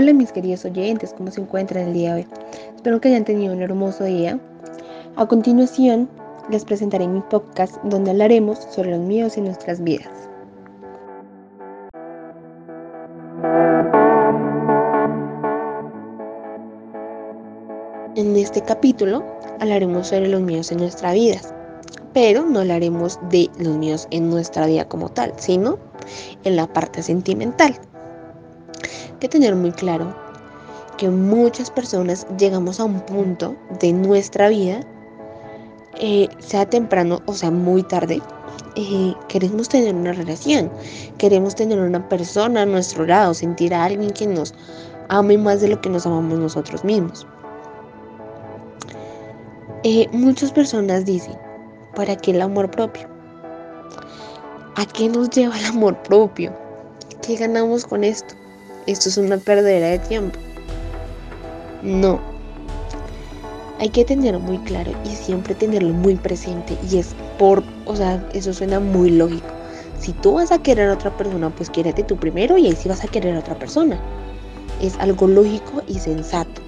Hola 0.00 0.12
mis 0.12 0.30
queridos 0.30 0.64
oyentes, 0.64 1.12
¿cómo 1.12 1.28
se 1.32 1.40
encuentran 1.40 1.88
el 1.88 1.92
día 1.92 2.14
de 2.14 2.20
hoy? 2.20 2.28
Espero 2.76 3.00
que 3.00 3.08
hayan 3.08 3.24
tenido 3.24 3.52
un 3.52 3.60
hermoso 3.60 4.04
día. 4.04 4.38
A 5.16 5.26
continuación 5.26 6.08
les 6.50 6.64
presentaré 6.64 7.08
mi 7.08 7.20
podcast 7.20 7.82
donde 7.82 8.12
hablaremos 8.12 8.60
sobre 8.70 8.92
los 8.92 9.00
míos 9.00 9.36
y 9.36 9.40
nuestras 9.40 9.82
vidas. 9.82 10.08
En 18.14 18.36
este 18.36 18.62
capítulo 18.62 19.24
hablaremos 19.58 20.06
sobre 20.06 20.28
los 20.28 20.42
míos 20.42 20.70
en 20.70 20.78
nuestra 20.78 21.12
vida, 21.12 21.40
pero 22.14 22.46
no 22.46 22.60
hablaremos 22.60 23.18
de 23.30 23.50
los 23.58 23.76
míos 23.76 24.06
en 24.12 24.30
nuestra 24.30 24.66
vida 24.66 24.86
como 24.86 25.08
tal, 25.08 25.32
sino 25.38 25.76
en 26.44 26.54
la 26.54 26.72
parte 26.72 27.02
sentimental 27.02 27.74
que 29.18 29.28
tener 29.28 29.54
muy 29.54 29.72
claro 29.72 30.14
que 30.96 31.08
muchas 31.08 31.70
personas 31.70 32.26
llegamos 32.38 32.80
a 32.80 32.84
un 32.84 33.00
punto 33.00 33.54
de 33.80 33.92
nuestra 33.92 34.48
vida, 34.48 34.80
eh, 36.00 36.28
sea 36.38 36.68
temprano 36.68 37.20
o 37.26 37.34
sea 37.34 37.50
muy 37.50 37.82
tarde, 37.84 38.20
eh, 38.76 39.14
queremos 39.28 39.68
tener 39.68 39.94
una 39.94 40.12
relación, 40.12 40.70
queremos 41.18 41.54
tener 41.54 41.80
una 41.80 42.08
persona 42.08 42.62
a 42.62 42.66
nuestro 42.66 43.06
lado, 43.06 43.34
sentir 43.34 43.74
a 43.74 43.84
alguien 43.84 44.10
que 44.10 44.26
nos 44.26 44.54
ame 45.08 45.38
más 45.38 45.60
de 45.60 45.68
lo 45.68 45.80
que 45.80 45.88
nos 45.88 46.06
amamos 46.06 46.38
nosotros 46.38 46.84
mismos. 46.84 47.26
Eh, 49.84 50.08
muchas 50.12 50.52
personas 50.52 51.04
dicen, 51.04 51.36
¿para 51.94 52.16
qué 52.16 52.32
el 52.32 52.42
amor 52.42 52.70
propio? 52.70 53.08
¿A 54.74 54.84
qué 54.86 55.08
nos 55.08 55.30
lleva 55.30 55.58
el 55.58 55.64
amor 55.66 56.00
propio? 56.02 56.52
¿Qué 57.22 57.36
ganamos 57.36 57.84
con 57.84 58.04
esto? 58.04 58.34
Esto 58.88 59.10
es 59.10 59.18
una 59.18 59.36
perdera 59.36 59.88
de 59.88 59.98
tiempo. 59.98 60.38
No. 61.82 62.18
Hay 63.78 63.90
que 63.90 64.04
tenerlo 64.04 64.40
muy 64.40 64.56
claro 64.58 64.92
y 65.04 65.10
siempre 65.10 65.54
tenerlo 65.54 65.92
muy 65.92 66.16
presente. 66.16 66.76
Y 66.90 66.96
es 66.96 67.14
por, 67.38 67.62
o 67.84 67.94
sea, 67.94 68.26
eso 68.32 68.52
suena 68.54 68.80
muy 68.80 69.10
lógico. 69.10 69.46
Si 70.00 70.12
tú 70.14 70.34
vas 70.34 70.50
a 70.52 70.62
querer 70.62 70.88
a 70.88 70.94
otra 70.94 71.14
persona, 71.14 71.50
pues 71.50 71.68
quiérete 71.68 72.02
tú 72.02 72.16
primero 72.16 72.56
y 72.56 72.66
ahí 72.66 72.74
sí 72.74 72.88
vas 72.88 73.04
a 73.04 73.08
querer 73.08 73.36
a 73.36 73.40
otra 73.40 73.58
persona. 73.58 74.00
Es 74.80 74.96
algo 74.98 75.26
lógico 75.26 75.82
y 75.86 75.98
sensato. 75.98 76.62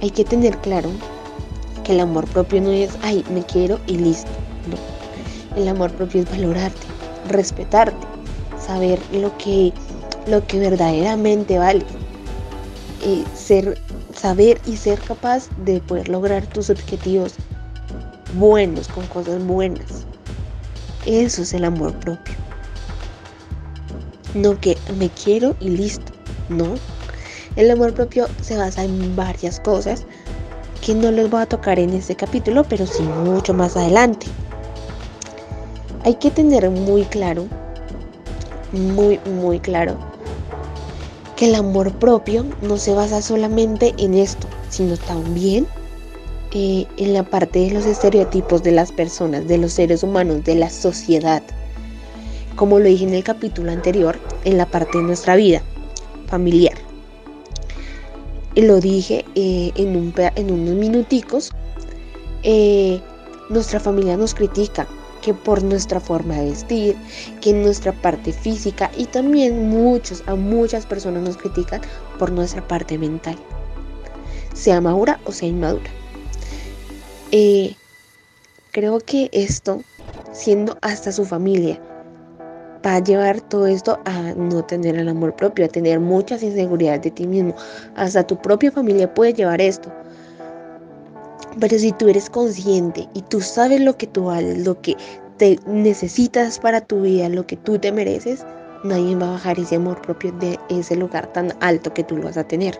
Hay 0.00 0.10
que 0.10 0.24
tener 0.24 0.56
claro 0.58 0.90
que 1.82 1.92
el 1.92 2.00
amor 2.00 2.24
propio 2.28 2.60
no 2.60 2.70
es, 2.70 2.90
ay, 3.02 3.24
me 3.30 3.42
quiero 3.42 3.80
y 3.88 3.98
listo. 3.98 4.30
No. 4.70 5.60
El 5.60 5.66
amor 5.68 5.90
propio 5.92 6.20
es 6.20 6.30
valorarte, 6.30 6.86
respetarte, 7.28 8.06
saber 8.64 9.00
lo 9.12 9.36
que 9.38 9.72
lo 10.26 10.46
que 10.46 10.58
verdaderamente 10.58 11.58
vale. 11.58 11.84
Y 13.04 13.24
ser, 13.36 13.78
saber 14.14 14.60
y 14.66 14.76
ser 14.76 14.98
capaz 15.00 15.48
de 15.64 15.80
poder 15.80 16.08
lograr 16.08 16.46
tus 16.46 16.70
objetivos 16.70 17.34
buenos, 18.34 18.88
con 18.88 19.06
cosas 19.06 19.44
buenas. 19.44 20.06
Eso 21.04 21.42
es 21.42 21.54
el 21.54 21.64
amor 21.64 21.94
propio. 22.00 22.34
No 24.34 24.58
que 24.60 24.76
me 24.98 25.08
quiero 25.08 25.54
y 25.60 25.70
listo. 25.70 26.12
No. 26.48 26.74
El 27.54 27.70
amor 27.70 27.94
propio 27.94 28.26
se 28.42 28.56
basa 28.56 28.84
en 28.84 29.16
varias 29.16 29.60
cosas 29.60 30.04
que 30.84 30.94
no 30.94 31.10
les 31.10 31.30
voy 31.30 31.42
a 31.42 31.46
tocar 31.46 31.78
en 31.78 31.90
este 31.90 32.14
capítulo, 32.14 32.64
pero 32.64 32.86
sí 32.86 33.02
mucho 33.02 33.54
más 33.54 33.76
adelante. 33.76 34.26
Hay 36.04 36.14
que 36.14 36.30
tener 36.30 36.68
muy 36.70 37.04
claro, 37.04 37.46
muy, 38.72 39.18
muy 39.40 39.58
claro, 39.58 39.96
que 41.36 41.46
el 41.46 41.54
amor 41.54 41.92
propio 41.92 42.46
no 42.62 42.78
se 42.78 42.94
basa 42.94 43.20
solamente 43.20 43.94
en 43.98 44.14
esto, 44.14 44.48
sino 44.70 44.96
también 44.96 45.66
eh, 46.52 46.86
en 46.96 47.12
la 47.12 47.22
parte 47.22 47.58
de 47.58 47.70
los 47.70 47.84
estereotipos 47.84 48.62
de 48.62 48.72
las 48.72 48.90
personas, 48.90 49.46
de 49.46 49.58
los 49.58 49.74
seres 49.74 50.02
humanos, 50.02 50.42
de 50.44 50.54
la 50.54 50.70
sociedad. 50.70 51.42
Como 52.56 52.78
lo 52.78 52.86
dije 52.86 53.04
en 53.04 53.12
el 53.12 53.22
capítulo 53.22 53.70
anterior, 53.70 54.18
en 54.44 54.56
la 54.56 54.64
parte 54.64 54.96
de 54.96 55.04
nuestra 55.04 55.36
vida 55.36 55.62
familiar. 56.26 56.74
Lo 58.54 58.80
dije 58.80 59.26
eh, 59.34 59.72
en, 59.74 59.96
un, 59.96 60.14
en, 60.16 60.50
unos 60.50 60.74
minuticos. 60.74 61.50
Eh, 62.42 63.00
nuestra 63.50 63.78
familia 63.78 64.16
nos 64.16 64.34
critica, 64.34 64.86
que 65.26 65.34
por 65.34 65.60
nuestra 65.64 65.98
forma 65.98 66.36
de 66.36 66.50
vestir, 66.50 66.96
que 67.40 67.52
nuestra 67.52 67.90
parte 67.90 68.32
física 68.32 68.92
y 68.96 69.06
también 69.06 69.68
muchos, 69.68 70.22
a 70.28 70.36
muchas 70.36 70.86
personas 70.86 71.24
nos 71.24 71.36
critican 71.36 71.80
por 72.16 72.30
nuestra 72.30 72.66
parte 72.68 72.96
mental, 72.96 73.36
sea 74.54 74.80
madura 74.80 75.18
o 75.24 75.32
sea 75.32 75.48
inmadura. 75.48 75.90
Eh, 77.32 77.74
creo 78.70 79.00
que 79.00 79.28
esto, 79.32 79.82
siendo 80.32 80.78
hasta 80.80 81.10
su 81.10 81.24
familia, 81.24 81.82
va 82.86 82.94
a 82.94 83.00
llevar 83.00 83.40
todo 83.40 83.66
esto 83.66 83.98
a 84.04 84.32
no 84.36 84.64
tener 84.64 84.94
el 84.94 85.08
amor 85.08 85.34
propio, 85.34 85.64
a 85.64 85.68
tener 85.68 85.98
muchas 85.98 86.44
inseguridades 86.44 87.02
de 87.02 87.10
ti 87.10 87.26
mismo. 87.26 87.52
Hasta 87.96 88.24
tu 88.24 88.40
propia 88.40 88.70
familia 88.70 89.12
puede 89.12 89.32
llevar 89.32 89.60
esto. 89.60 89.92
Pero 91.58 91.78
si 91.78 91.92
tú 91.92 92.08
eres 92.08 92.28
consciente 92.28 93.08
y 93.14 93.22
tú 93.22 93.40
sabes 93.40 93.80
lo 93.80 93.96
que 93.96 94.06
tú 94.06 94.26
vales, 94.26 94.64
lo 94.66 94.80
que 94.82 94.96
te 95.38 95.58
necesitas 95.66 96.58
para 96.58 96.80
tu 96.80 97.02
vida, 97.02 97.28
lo 97.28 97.46
que 97.46 97.56
tú 97.56 97.78
te 97.78 97.92
mereces, 97.92 98.44
nadie 98.84 99.16
va 99.16 99.28
a 99.28 99.32
bajar 99.32 99.58
ese 99.58 99.76
amor 99.76 100.00
propio 100.02 100.32
de 100.32 100.58
ese 100.68 100.96
lugar 100.96 101.32
tan 101.32 101.52
alto 101.60 101.92
que 101.92 102.04
tú 102.04 102.16
lo 102.16 102.24
vas 102.24 102.36
a 102.36 102.46
tener. 102.46 102.78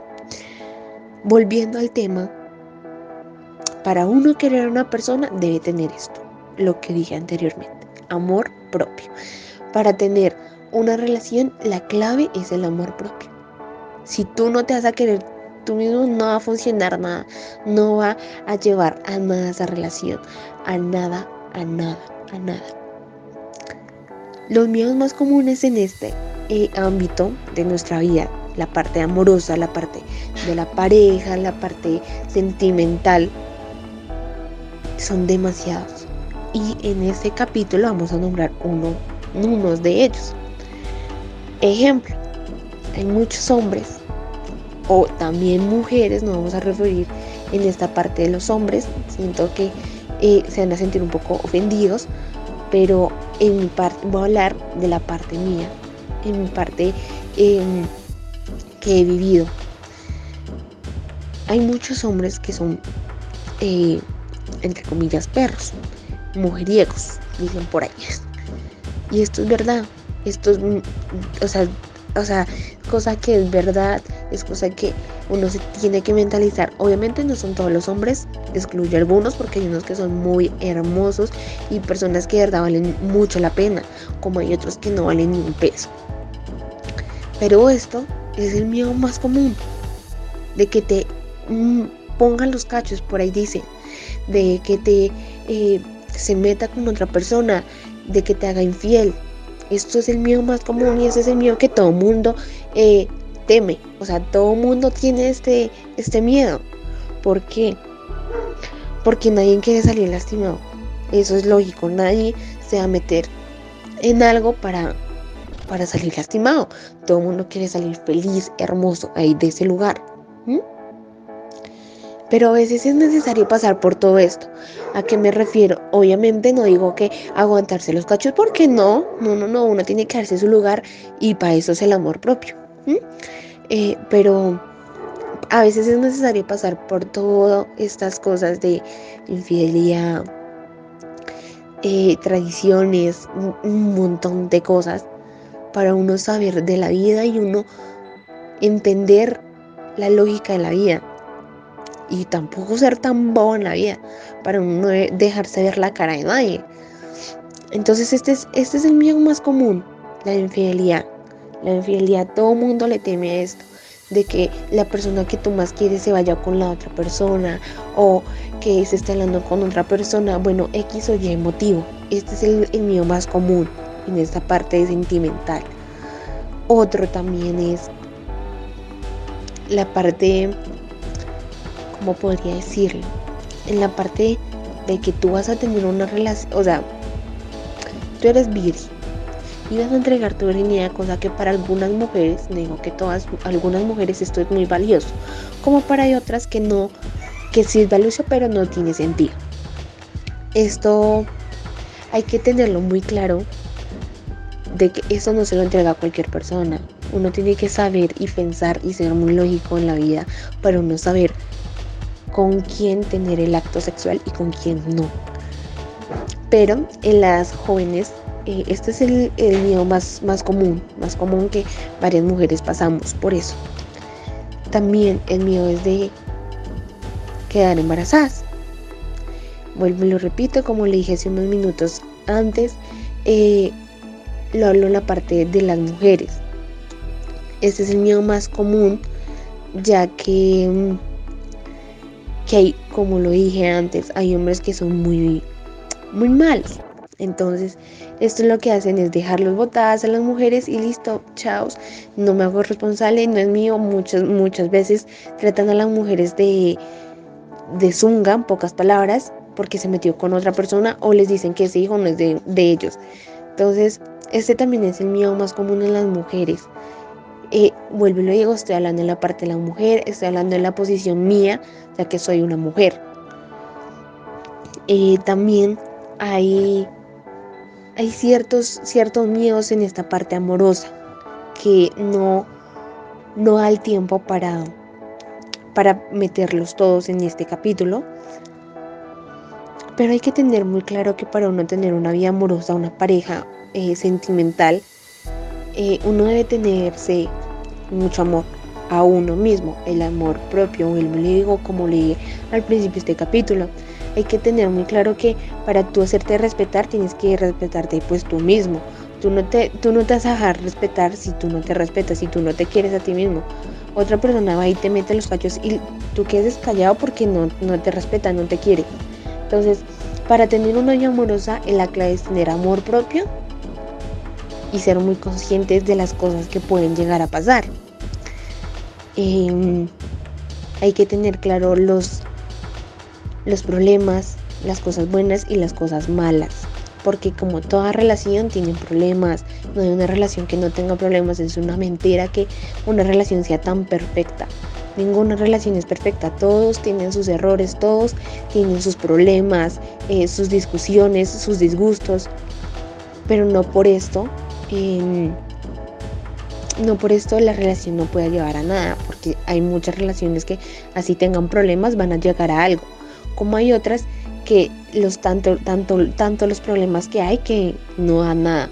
Volviendo 1.25 1.79
al 1.79 1.91
tema, 1.91 2.31
para 3.83 4.07
uno 4.07 4.37
querer 4.37 4.67
a 4.67 4.71
una 4.71 4.89
persona 4.89 5.31
debe 5.41 5.61
tener 5.61 5.91
esto, 5.93 6.21
lo 6.59 6.81
que 6.81 6.93
dije 6.93 7.15
anteriormente, 7.15 7.87
amor 8.09 8.51
propio. 8.73 9.07
Para 9.73 9.97
tener 9.97 10.37
una 10.73 10.97
relación, 10.97 11.53
la 11.65 11.87
clave 11.87 12.31
es 12.35 12.53
el 12.53 12.65
amor 12.65 12.97
propio. 12.97 13.31
Si 14.05 14.25
tú 14.25 14.51
no 14.51 14.65
te 14.65 14.75
vas 14.75 14.85
a 14.85 14.93
querer 14.93 15.21
tú 15.67 15.75
mismo 15.75 16.07
no 16.07 16.25
va 16.25 16.37
a 16.37 16.41
funcionar 16.41 16.99
nada, 16.99 17.27
no 17.67 17.97
va 17.97 18.17
a 18.47 18.55
llevar 18.55 19.03
a 19.05 19.19
nada 19.19 19.51
esa 19.51 19.67
relación, 19.67 20.19
a 20.65 20.79
nada, 20.79 21.29
a 21.53 21.65
nada, 21.65 21.99
a 22.33 22.39
nada. 22.39 22.63
Los 24.49 24.69
miedos 24.69 24.95
más 24.95 25.13
comunes 25.13 25.65
en 25.65 25.77
este 25.77 26.15
eh, 26.49 26.71
ámbito 26.77 27.33
de 27.57 27.65
nuestra 27.65 27.99
vida, 27.99 28.31
la 28.57 28.67
parte 28.67 29.03
amorosa, 29.03 29.57
la 29.57 29.71
parte 29.73 30.01
de 30.47 30.55
la 30.55 30.71
pareja, 30.71 31.37
la 31.37 31.53
parte 31.53 32.01
sentimental, 32.29 33.29
son 34.99 35.27
demasiados. 35.27 36.07
Y 36.53 36.77
en 36.83 37.03
este 37.03 37.31
capítulo 37.33 37.89
vamos 37.89 38.13
a 38.13 38.17
nombrar 38.17 38.53
uno, 38.63 38.95
unos 39.35 39.83
de 39.83 40.05
ellos. 40.05 40.33
Ejemplo, 41.61 42.15
hay 42.95 43.05
muchos 43.05 43.51
hombres 43.51 43.99
o 44.89 45.07
también 45.19 45.69
mujeres, 45.69 46.23
nos 46.23 46.37
vamos 46.37 46.55
a 46.55 46.61
referir 46.61 47.07
en 47.53 47.63
esta 47.63 47.93
parte 47.93 48.23
de 48.23 48.31
los 48.31 48.51
hombres, 48.51 48.87
siento 49.09 49.53
que 49.55 49.71
eh, 50.21 50.43
se 50.49 50.61
van 50.61 50.73
a 50.73 50.77
sentir 50.77 51.03
un 51.03 51.09
poco 51.09 51.35
ofendidos, 51.43 52.07
pero 52.71 53.11
en 53.41 53.59
mi 53.59 53.67
parte, 53.67 54.07
voy 54.07 54.23
a 54.23 54.25
hablar 54.25 54.57
de 54.81 54.89
la 54.89 55.01
parte 55.01 55.37
mía, 55.39 55.69
en 56.25 56.43
mi 56.43 56.49
parte 56.49 56.93
em, 57.37 57.85
que 58.81 59.01
he 59.01 59.05
vivido. 59.05 59.47
Hay 61.49 61.61
muchos 61.61 62.05
hombres 62.05 62.41
que 62.41 62.53
son, 62.53 62.81
eh, 63.61 64.01
entre 64.63 64.83
comillas, 64.85 65.29
perros, 65.29 65.73
mujeriegos, 66.35 67.19
dicen 67.39 67.65
por 67.67 67.85
ahí. 67.85 67.91
Y 69.11 69.23
esto 69.23 69.43
es 69.43 69.49
verdad, 69.49 69.85
esto 70.25 70.51
es, 70.51 70.59
o 71.41 71.49
sea, 71.49 71.69
o 72.17 72.25
sea, 72.25 72.47
cosa 72.91 73.17
que 73.17 73.37
es 73.37 73.51
verdad, 73.51 74.01
es 74.31 74.45
cosa 74.45 74.71
que 74.71 74.93
uno 75.29 75.49
se 75.49 75.59
tiene 75.81 76.01
que 76.01 76.15
mentalizar. 76.15 76.73
Obviamente 76.79 77.25
no 77.25 77.37
son 77.37 77.55
todos 77.55 77.71
los 77.71 77.89
hombres, 77.89 78.27
excluyo 78.55 78.99
algunos 78.99 79.35
porque 79.35 79.61
hay 79.61 79.67
unos 79.67 79.85
que 79.85 79.95
son 79.95 80.15
muy 80.15 80.51
hermosos 80.61 81.31
y 81.71 81.81
personas 81.81 82.27
que 82.27 82.37
de 82.37 82.47
verdad 82.47 82.63
valen 82.63 82.95
mucho 83.03 83.39
la 83.39 83.51
pena, 83.51 83.83
como 84.21 84.41
hay 84.41 84.55
otros 84.55 84.79
que 84.79 84.91
no 84.91 85.05
valen 85.05 85.33
ni 85.33 85.39
un 85.39 85.53
peso. 85.55 85.89
Pero 87.39 87.69
esto 87.69 88.05
es 88.37 88.55
el 88.55 88.67
miedo 88.67 88.95
más 88.95 89.19
común, 89.19 89.55
de 90.57 90.67
que 90.67 90.83
te 90.83 91.07
mm, 91.49 91.85
pongan 92.19 92.51
los 92.51 92.65
cachos, 92.65 93.01
por 93.01 93.21
ahí 93.21 93.31
dicen, 93.31 93.63
de 94.27 94.61
que 94.65 94.79
te 94.79 95.11
eh, 95.49 95.81
se 96.15 96.35
meta 96.35 96.69
con 96.69 96.89
otra 96.89 97.07
persona, 97.07 97.63
de 98.09 98.23
que 98.23 98.35
te 98.35 98.47
haga 98.47 98.63
infiel. 98.63 99.15
Esto 99.71 99.99
es 99.99 100.09
el 100.09 100.19
miedo 100.19 100.43
más 100.43 100.61
común 100.65 101.01
y 101.01 101.07
ese 101.07 101.21
es 101.21 101.29
el 101.29 101.37
miedo 101.37 101.59
que 101.59 101.69
todo 101.69 101.93
mundo 101.93 102.35
eh, 102.75 103.07
teme. 103.47 103.79
O 104.01 104.05
sea, 104.05 104.21
todo 104.31 104.55
mundo 104.55 104.91
tiene 104.91 105.29
este, 105.29 105.71
este 105.97 106.21
miedo. 106.21 106.61
¿Por 107.23 107.43
qué? 107.43 107.77
Porque 109.05 109.31
nadie 109.31 109.59
quiere 109.61 109.83
salir 109.83 110.09
lastimado. 110.09 110.59
Eso 111.13 111.37
es 111.37 111.47
lógico. 111.47 111.89
Nadie 111.89 112.35
se 112.67 112.79
va 112.79 112.85
a 112.85 112.89
meter 112.89 113.27
en 114.03 114.23
algo 114.23 114.53
para 114.53 114.95
para 115.69 115.87
salir 115.87 116.17
lastimado. 116.17 116.69
Todo 117.07 117.21
mundo 117.21 117.47
quiere 117.49 117.69
salir 117.69 117.97
feliz, 118.07 118.53
hermoso 118.59 119.11
ahí 119.17 119.35
de 119.35 119.49
ese 119.49 119.65
lugar. 119.65 120.01
Pero 122.29 122.49
a 122.49 122.53
veces 122.53 122.85
es 122.87 122.95
necesario 122.95 123.47
pasar 123.47 123.79
por 123.79 123.95
todo 123.95 124.19
esto. 124.19 124.49
¿A 124.95 125.03
qué 125.03 125.17
me 125.17 125.31
refiero? 125.31 125.81
Obviamente 125.93 126.53
no 126.53 126.65
digo 126.65 126.95
que 126.95 127.11
aguantarse 127.35 127.93
los 127.93 128.07
cachos 128.07 128.33
porque 128.33 128.67
no, 128.67 129.07
no, 129.21 129.37
no, 129.37 129.47
no, 129.47 129.65
uno 129.65 129.85
tiene 129.85 130.07
que 130.07 130.19
darse 130.19 130.39
su 130.39 130.49
lugar 130.49 130.83
y 131.21 131.35
para 131.35 131.55
eso 131.55 131.73
es 131.73 131.83
el 131.83 131.93
amor 131.93 132.21
propio. 132.21 132.57
Eh, 133.69 133.97
pero 134.11 134.61
a 135.51 135.63
veces 135.63 135.87
es 135.87 135.99
necesario 135.99 136.47
pasar 136.47 136.87
por 136.87 137.05
todas 137.05 137.67
estas 137.79 138.19
cosas 138.19 138.61
de 138.61 138.83
infidelidad, 139.29 140.25
eh, 141.83 142.17
tradiciones, 142.23 143.29
un 143.63 143.95
montón 143.95 144.49
de 144.49 144.61
cosas 144.63 145.05
para 145.73 145.95
uno 145.95 146.19
saber 146.19 146.65
de 146.65 146.77
la 146.77 146.89
vida 146.89 147.25
y 147.25 147.39
uno 147.39 147.65
entender 148.61 149.41
la 149.97 150.11
lógica 150.11 150.55
de 150.55 150.59
la 150.59 150.71
vida 150.71 151.03
y 152.09 152.25
tampoco 152.25 152.79
ser 152.79 152.97
tan 152.99 153.35
bobo 153.35 153.57
en 153.57 153.65
la 153.65 153.75
vida 153.75 153.99
para 154.45 154.61
no 154.61 154.89
dejarse 154.89 155.63
ver 155.63 155.79
la 155.79 155.93
cara 155.93 156.15
de 156.15 156.25
nadie. 156.25 156.65
Entonces 157.73 158.13
este 158.13 158.33
es, 158.33 158.49
este 158.55 158.77
es 158.79 158.85
el 158.85 158.95
miedo 158.95 159.19
más 159.19 159.41
común, 159.41 159.85
la 160.25 160.35
infidelidad. 160.35 161.05
La 161.63 161.75
infidelidad, 161.75 162.29
todo 162.35 162.55
mundo 162.55 162.87
le 162.87 162.99
teme 162.99 163.31
a 163.31 163.43
esto, 163.43 163.65
de 164.11 164.25
que 164.25 164.51
la 164.71 164.85
persona 164.85 165.27
que 165.27 165.37
tú 165.37 165.51
más 165.51 165.73
quieres 165.73 166.03
se 166.03 166.13
vaya 166.13 166.37
con 166.37 166.59
la 166.59 166.71
otra 166.71 166.95
persona 166.95 167.61
o 167.97 168.23
que 168.61 168.85
se 168.85 168.97
esté 168.97 169.13
hablando 169.13 169.43
con 169.43 169.63
otra 169.63 169.83
persona, 169.83 170.39
bueno, 170.39 170.69
X 170.73 171.09
o 171.09 171.15
Y 171.15 171.37
motivo. 171.37 171.85
Este 172.11 172.35
es 172.35 172.43
el, 172.43 172.69
el 172.73 172.83
miedo 172.83 173.05
más 173.05 173.27
común 173.27 173.69
en 174.07 174.19
esta 174.19 174.41
parte 174.41 174.87
sentimental. 174.87 175.63
Otro 176.69 177.09
también 177.09 177.59
es 177.59 177.91
la 179.69 179.93
parte 179.93 180.51
¿cómo 181.99 182.15
podría 182.15 182.55
decirlo? 182.55 183.03
En 183.67 183.81
la 183.81 183.89
parte 183.89 184.39
de 184.87 185.01
que 185.01 185.13
tú 185.13 185.31
vas 185.31 185.49
a 185.49 185.57
tener 185.57 185.85
una 185.85 186.07
relación, 186.07 186.53
o 186.55 186.63
sea, 186.63 186.83
tú 188.21 188.29
eres 188.29 188.49
virgen 188.53 188.97
y 189.71 189.79
vas 189.79 189.91
a 189.91 189.97
entregar 189.97 190.35
tu 190.35 190.47
virginidad, 190.47 190.93
cosa 190.93 191.19
que 191.19 191.29
para 191.29 191.51
algunas 191.51 191.91
mujeres, 191.91 192.43
digo 192.51 192.81
que 192.81 192.91
todas, 192.91 193.27
algunas 193.45 193.83
mujeres 193.83 194.23
esto 194.23 194.41
es 194.41 194.51
muy 194.51 194.65
valioso, 194.65 195.09
como 195.63 195.81
para 195.81 196.07
otras 196.17 196.47
que 196.47 196.61
no, 196.61 196.91
que 197.53 197.65
sí 197.65 197.81
es 197.81 197.89
valioso, 197.89 198.25
pero 198.29 198.49
no 198.49 198.67
tiene 198.67 198.95
sentido. 198.95 199.33
Esto 200.55 201.27
hay 202.13 202.23
que 202.23 202.39
tenerlo 202.39 202.81
muy 202.81 203.01
claro 203.01 203.43
de 204.77 204.91
que 204.91 205.03
eso 205.15 205.33
no 205.33 205.45
se 205.45 205.57
lo 205.57 205.63
entrega 205.63 205.91
a 205.91 205.95
cualquier 205.95 206.29
persona. 206.31 206.81
Uno 207.13 207.33
tiene 207.33 207.55
que 207.55 207.69
saber 207.69 208.13
y 208.19 208.29
pensar 208.29 208.81
y 208.85 208.93
ser 208.93 209.15
muy 209.15 209.33
lógico 209.33 209.79
en 209.79 209.87
la 209.87 209.95
vida 209.95 210.27
para 210.63 210.79
uno 210.79 210.99
saber 210.99 211.33
con 212.37 212.61
quién 212.61 213.01
tener 213.01 213.41
el 213.41 213.55
acto 213.55 213.81
sexual 213.81 214.21
y 214.27 214.31
con 214.31 214.53
quién 214.53 214.83
no. 214.95 215.09
Pero 216.51 216.87
en 217.03 217.21
las 217.23 217.51
jóvenes, 217.53 218.13
eh, 218.45 218.63
este 218.67 218.91
es 218.91 219.01
el, 219.01 219.33
miedo 219.39 219.87
más, 219.87 220.23
más 220.23 220.43
común, 220.43 220.83
más 221.01 221.17
común 221.17 221.49
que 221.49 221.65
varias 222.03 222.25
mujeres 222.25 222.61
pasamos 222.61 223.15
por 223.15 223.33
eso. 223.33 223.55
También 224.71 225.19
el 225.29 225.45
miedo 225.45 225.67
es 225.71 225.83
de 225.83 226.11
quedar 227.49 227.79
embarazadas. 227.79 228.45
Vuelvo 229.75 230.05
y 230.05 230.11
lo 230.11 230.19
repito, 230.19 230.63
como 230.63 230.85
le 230.85 230.99
dije 230.99 231.15
hace 231.15 231.31
unos 231.31 231.47
minutos 231.47 232.03
antes, 232.27 232.75
eh, 233.25 233.73
lo 234.53 234.67
hablo 234.67 234.89
en 234.89 234.93
la 234.93 235.01
parte 235.01 235.47
de 235.47 235.63
las 235.63 235.79
mujeres. 235.79 236.35
Este 237.63 237.83
es 237.83 237.91
el 237.91 237.99
miedo 237.99 238.21
más 238.21 238.47
común, 238.47 239.01
ya 239.83 240.07
que 240.07 240.69
mm, 240.71 241.16
que 242.47 242.57
hay, 242.57 242.75
como 242.93 243.19
lo 243.19 243.31
dije 243.31 243.69
antes, 243.69 244.13
hay 244.15 244.35
hombres 244.35 244.61
que 244.61 244.73
son 244.73 245.03
muy, 245.03 245.43
muy 246.13 246.29
malos. 246.29 246.81
Entonces, 247.19 247.79
esto 248.21 248.45
lo 248.45 248.59
que 248.59 248.73
hacen 248.73 248.99
es 248.99 249.11
dejarlos 249.11 249.57
botadas 249.57 250.05
a 250.05 250.09
las 250.09 250.21
mujeres 250.21 250.69
y 250.69 250.79
listo, 250.79 251.23
chao, 251.35 251.69
no 252.17 252.35
me 252.35 252.45
hago 252.45 252.63
responsable, 252.63 253.27
no 253.27 253.39
es 253.39 253.49
mío. 253.49 253.79
Muchas, 253.79 254.23
muchas 254.23 254.71
veces 254.71 255.07
tratan 255.39 255.71
a 255.71 255.75
las 255.75 255.89
mujeres 255.89 256.37
de, 256.37 256.79
de 257.79 257.93
zunga, 257.93 258.35
en 258.35 258.45
pocas 258.45 258.75
palabras, 258.75 259.33
porque 259.55 259.79
se 259.79 259.89
metió 259.89 260.17
con 260.19 260.35
otra 260.35 260.53
persona 260.53 260.99
o 261.01 261.15
les 261.15 261.29
dicen 261.29 261.55
que 261.55 261.65
ese 261.65 261.79
hijo 261.79 261.97
no 261.97 262.07
es 262.07 262.19
de, 262.19 262.39
de 262.45 262.71
ellos. 262.71 262.99
Entonces, 263.51 264.01
este 264.33 264.55
también 264.55 264.85
es 264.85 265.01
el 265.01 265.07
miedo 265.07 265.35
más 265.35 265.55
común 265.55 265.81
en 265.83 265.95
las 265.95 266.05
mujeres. 266.05 266.69
Eh, 267.53 267.73
vuelvo 267.91 268.21
y 268.21 268.25
lo 268.25 268.33
digo, 268.33 268.55
estoy 268.55 268.75
hablando 268.75 269.03
en 269.03 269.07
la 269.07 269.21
parte 269.21 269.47
de 269.47 269.53
la 269.53 269.59
mujer, 269.59 270.03
estoy 270.07 270.29
hablando 270.29 270.57
en 270.57 270.63
la 270.63 270.75
posición 270.75 271.27
mía, 271.29 271.61
ya 271.97 272.09
que 272.09 272.19
soy 272.19 272.43
una 272.43 272.57
mujer. 272.57 273.01
Eh, 274.89 275.17
también 275.25 275.79
hay, 276.19 276.87
hay 277.97 278.11
ciertos, 278.11 278.81
ciertos 278.83 279.27
miedos 279.27 279.71
en 279.71 279.83
esta 279.83 280.09
parte 280.09 280.37
amorosa 280.37 280.89
que 281.63 281.91
no, 281.97 282.47
no 283.37 283.57
da 283.57 283.69
el 283.69 283.81
tiempo 283.81 284.19
para, 284.19 284.65
para 285.75 286.03
meterlos 286.13 286.75
todos 286.75 287.09
en 287.09 287.21
este 287.21 287.45
capítulo. 287.45 288.05
Pero 289.97 290.13
hay 290.13 290.21
que 290.21 290.33
tener 290.33 290.65
muy 290.65 290.83
claro 290.83 291.17
que 291.17 291.27
para 291.27 291.49
uno 291.49 291.67
tener 291.67 291.95
una 291.95 292.13
vida 292.13 292.29
amorosa, 292.29 292.75
una 292.75 292.97
pareja 292.99 293.47
eh, 293.73 293.97
sentimental, 293.97 294.83
eh, 295.77 295.99
uno 296.05 296.25
debe 296.25 296.45
tenerse 296.45 297.29
mucho 297.91 298.23
amor 298.23 298.45
a 298.91 299.03
uno 299.03 299.37
mismo, 299.37 299.77
el 299.87 300.03
amor 300.03 300.39
propio, 300.51 300.97
el 300.97 301.13
digo 301.23 301.59
como 301.63 301.89
leí 301.89 302.17
al 302.53 302.63
principio 302.63 302.95
de 302.95 302.99
este 303.01 303.17
capítulo. 303.17 303.69
Hay 304.17 304.25
que 304.25 304.39
tener 304.39 304.71
muy 304.71 304.85
claro 304.85 305.17
que 305.17 305.37
para 305.67 305.83
tú 305.83 306.03
hacerte 306.03 306.39
respetar 306.39 306.87
tienes 306.87 307.15
que 307.15 307.37
respetarte 307.37 308.01
pues 308.09 308.25
tú 308.25 308.41
mismo. 308.41 308.81
Tú 309.21 309.31
no, 309.31 309.45
te, 309.45 309.71
tú 309.81 309.93
no 309.93 310.05
te 310.05 310.15
vas 310.15 310.27
a 310.27 310.33
dejar 310.33 310.63
respetar 310.63 311.17
si 311.17 311.33
tú 311.33 311.49
no 311.49 311.61
te 311.61 311.75
respetas, 311.75 312.19
si 312.19 312.27
tú 312.27 312.41
no 312.41 312.55
te 312.55 312.65
quieres 312.67 312.95
a 312.95 312.99
ti 312.99 313.13
mismo. 313.13 313.43
Otra 313.95 314.19
persona 314.19 314.57
va 314.57 314.69
y 314.69 314.75
te 314.75 314.91
mete 314.91 315.15
los 315.15 315.27
cachos 315.27 315.59
y 315.63 315.81
tú 316.15 316.25
quedes 316.25 316.59
callado 316.59 316.95
porque 316.95 317.27
no, 317.27 317.49
no 317.61 317.81
te 317.81 317.91
respeta, 317.91 318.33
no 318.33 318.43
te 318.43 318.59
quiere. 318.59 318.85
Entonces, 319.43 319.81
para 320.29 320.47
tener 320.47 320.77
una 320.77 320.93
vida 320.93 321.09
amorosa, 321.09 321.61
la 321.67 321.87
clave 321.87 322.13
es 322.13 322.23
tener 322.23 322.51
amor 322.51 322.83
propio 322.83 323.25
y 324.73 324.79
ser 324.79 324.99
muy 324.99 325.15
conscientes 325.17 325.85
de 325.85 325.95
las 325.95 326.13
cosas 326.13 326.49
que 326.49 326.61
pueden 326.61 326.97
llegar 326.97 327.23
a 327.23 327.27
pasar. 327.27 327.65
Em, 329.17 329.89
hay 330.83 330.93
que 330.93 331.07
tener 331.07 331.39
claro 331.39 331.75
los, 331.75 332.21
los 333.45 333.63
problemas, 333.63 334.37
las 334.65 334.81
cosas 334.81 335.11
buenas 335.11 335.47
y 335.49 335.57
las 335.57 335.73
cosas 335.73 336.09
malas. 336.09 336.53
Porque 337.03 337.33
como 337.33 337.61
toda 337.61 337.93
relación 337.93 338.49
tiene 338.49 338.75
problemas, 338.75 339.45
no 339.75 339.83
hay 339.83 339.89
una 339.89 340.07
relación 340.07 340.47
que 340.47 340.57
no 340.57 340.71
tenga 340.71 340.97
problemas, 340.97 341.39
es 341.39 341.57
una 341.57 341.77
mentira 341.77 342.29
que 342.29 342.47
una 342.85 343.05
relación 343.05 343.45
sea 343.45 343.61
tan 343.61 343.85
perfecta. 343.85 344.49
Ninguna 344.97 345.37
relación 345.37 345.77
es 345.77 345.87
perfecta, 345.87 346.31
todos 346.37 346.81
tienen 346.83 347.13
sus 347.13 347.29
errores, 347.29 347.79
todos 347.79 348.15
tienen 348.53 348.83
sus 348.83 348.97
problemas, 348.97 349.79
eh, 350.09 350.27
sus 350.27 350.49
discusiones, 350.49 351.29
sus 351.29 351.59
disgustos, 351.59 352.29
pero 353.29 353.45
no 353.45 353.63
por 353.63 353.87
esto 353.87 354.29
no 356.85 356.99
por 356.99 357.13
esto 357.13 357.39
la 357.41 357.53
relación 357.53 357.97
no 357.97 358.05
puede 358.05 358.31
llevar 358.31 358.57
a 358.57 358.63
nada, 358.63 358.97
porque 359.07 359.37
hay 359.47 359.61
muchas 359.61 359.97
relaciones 359.97 360.45
que 360.45 360.59
así 360.95 361.15
tengan 361.15 361.49
problemas 361.49 361.97
van 361.97 362.13
a 362.13 362.17
llegar 362.17 362.51
a 362.51 362.65
algo, 362.65 362.83
como 363.35 363.57
hay 363.57 363.73
otras 363.73 364.05
que 364.45 364.71
los 364.93 365.19
tanto, 365.19 365.57
tanto, 365.57 366.09
tanto 366.11 366.47
los 366.47 366.61
problemas 366.61 367.09
que 367.09 367.21
hay 367.21 367.39
que 367.39 367.75
no 367.97 368.21
dan 368.21 368.45
nada. 368.45 368.71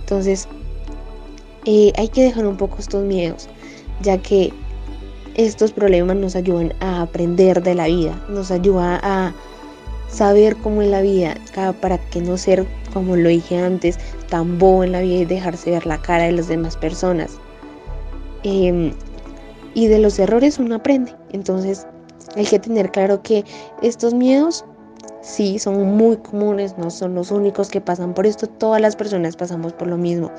Entonces, 0.00 0.48
eh, 1.64 1.92
hay 1.96 2.08
que 2.08 2.22
dejar 2.22 2.46
un 2.46 2.56
poco 2.56 2.76
estos 2.78 3.04
miedos, 3.04 3.48
ya 4.00 4.18
que 4.18 4.52
estos 5.34 5.72
problemas 5.72 6.16
nos 6.16 6.34
ayudan 6.36 6.74
a 6.80 7.02
aprender 7.02 7.62
de 7.62 7.74
la 7.74 7.86
vida, 7.86 8.20
nos 8.28 8.50
ayuda 8.50 9.00
a 9.02 9.34
saber 10.08 10.56
cómo 10.56 10.82
es 10.82 10.88
la 10.88 11.02
vida, 11.02 11.34
para 11.80 11.98
que 11.98 12.20
no 12.20 12.36
ser, 12.36 12.66
como 12.92 13.16
lo 13.16 13.28
dije 13.28 13.58
antes, 13.58 13.98
tan 14.28 14.58
bobo 14.58 14.84
en 14.84 14.92
la 14.92 15.00
vida 15.00 15.20
y 15.20 15.24
dejarse 15.24 15.70
ver 15.70 15.86
la 15.86 16.00
cara 16.00 16.24
de 16.24 16.32
las 16.32 16.48
demás 16.48 16.76
personas. 16.76 17.38
Em, 18.42 18.92
y 19.74 19.86
de 19.86 19.98
los 19.98 20.18
errores 20.18 20.58
uno 20.58 20.76
aprende. 20.76 21.14
Entonces 21.32 21.86
hay 22.36 22.46
que 22.46 22.58
tener 22.58 22.90
claro 22.90 23.22
que 23.22 23.44
estos 23.82 24.14
miedos 24.14 24.64
sí 25.20 25.58
son 25.58 25.96
muy 25.96 26.16
comunes, 26.16 26.76
no 26.78 26.90
son 26.90 27.14
los 27.14 27.30
únicos 27.30 27.68
que 27.68 27.80
pasan 27.80 28.14
por 28.14 28.26
esto, 28.26 28.46
todas 28.46 28.80
las 28.80 28.96
personas 28.96 29.36
pasamos 29.36 29.72
por 29.72 29.88
lo 29.88 29.96
mismo. 29.96 30.30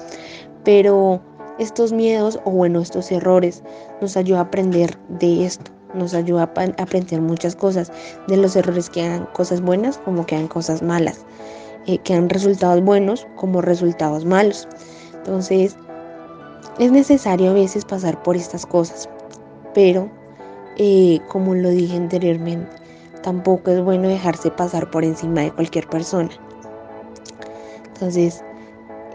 Pero 0.64 1.22
estos 1.60 1.92
miedos 1.94 2.40
o 2.46 2.52
bueno, 2.52 2.82
estos 2.82 3.12
errores 3.12 3.64
nos 4.02 4.18
ayuda 4.18 4.40
a 4.40 4.44
aprender 4.44 4.98
de 5.10 5.46
esto 5.46 5.79
nos 5.94 6.14
ayuda 6.14 6.44
a 6.44 6.82
aprender 6.82 7.22
muchas 7.22 7.56
cosas. 7.56 7.92
De 8.28 8.38
los 8.38 8.56
errores 8.56 8.90
que 8.90 9.04
hagan 9.04 9.26
cosas 9.34 9.62
buenas 9.62 9.98
como 10.00 10.26
que 10.26 10.36
hagan 10.36 10.48
cosas 10.48 10.82
malas. 10.82 11.26
Eh, 11.86 11.98
que 12.00 12.20
resultados 12.22 12.84
buenos 12.84 13.26
como 13.36 13.62
resultados 13.62 14.26
malos. 14.26 14.68
Entonces, 15.14 15.76
es 16.78 16.92
necesario 16.92 17.52
a 17.52 17.54
veces 17.54 17.84
pasar 17.84 18.22
por 18.24 18.36
estas 18.36 18.66
cosas, 18.66 19.10
pero 19.74 20.10
eh, 20.78 21.20
como 21.30 21.56
lo 21.56 21.70
dije 21.70 21.98
anteriormente, 21.98 22.70
tampoco 23.22 23.72
es 23.72 23.82
bueno 23.82 24.08
dejarse 24.08 24.52
pasar 24.52 24.90
por 24.92 25.04
encima 25.04 25.42
de 25.42 25.52
cualquier 25.52 25.88
persona. 25.88 26.30
Entonces, 27.94 28.44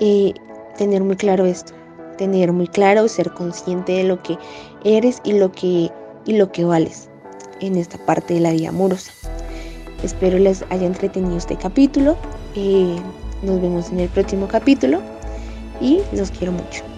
eh, 0.00 0.34
tener 0.76 1.02
muy 1.02 1.16
claro 1.16 1.46
esto, 1.46 1.72
tener 2.18 2.52
muy 2.52 2.66
claro, 2.66 3.08
ser 3.08 3.32
consciente 3.32 3.92
de 3.92 4.04
lo 4.04 4.22
que 4.22 4.36
eres 4.84 5.20
y 5.24 5.34
lo 5.34 5.52
que, 5.52 5.90
y 6.24 6.36
lo 6.36 6.52
que 6.52 6.64
vales 6.64 7.08
en 7.60 7.76
esta 7.76 7.98
parte 7.98 8.34
de 8.34 8.40
la 8.40 8.52
vida 8.52 8.68
amorosa. 8.70 9.12
Espero 10.02 10.38
les 10.38 10.64
haya 10.70 10.86
entretenido 10.86 11.36
este 11.36 11.56
capítulo. 11.56 12.16
Eh, 12.54 12.96
nos 13.42 13.60
vemos 13.60 13.90
en 13.90 14.00
el 14.00 14.08
próximo 14.08 14.48
capítulo 14.48 15.00
y 15.80 16.00
los 16.12 16.30
quiero 16.30 16.52
mucho. 16.52 16.93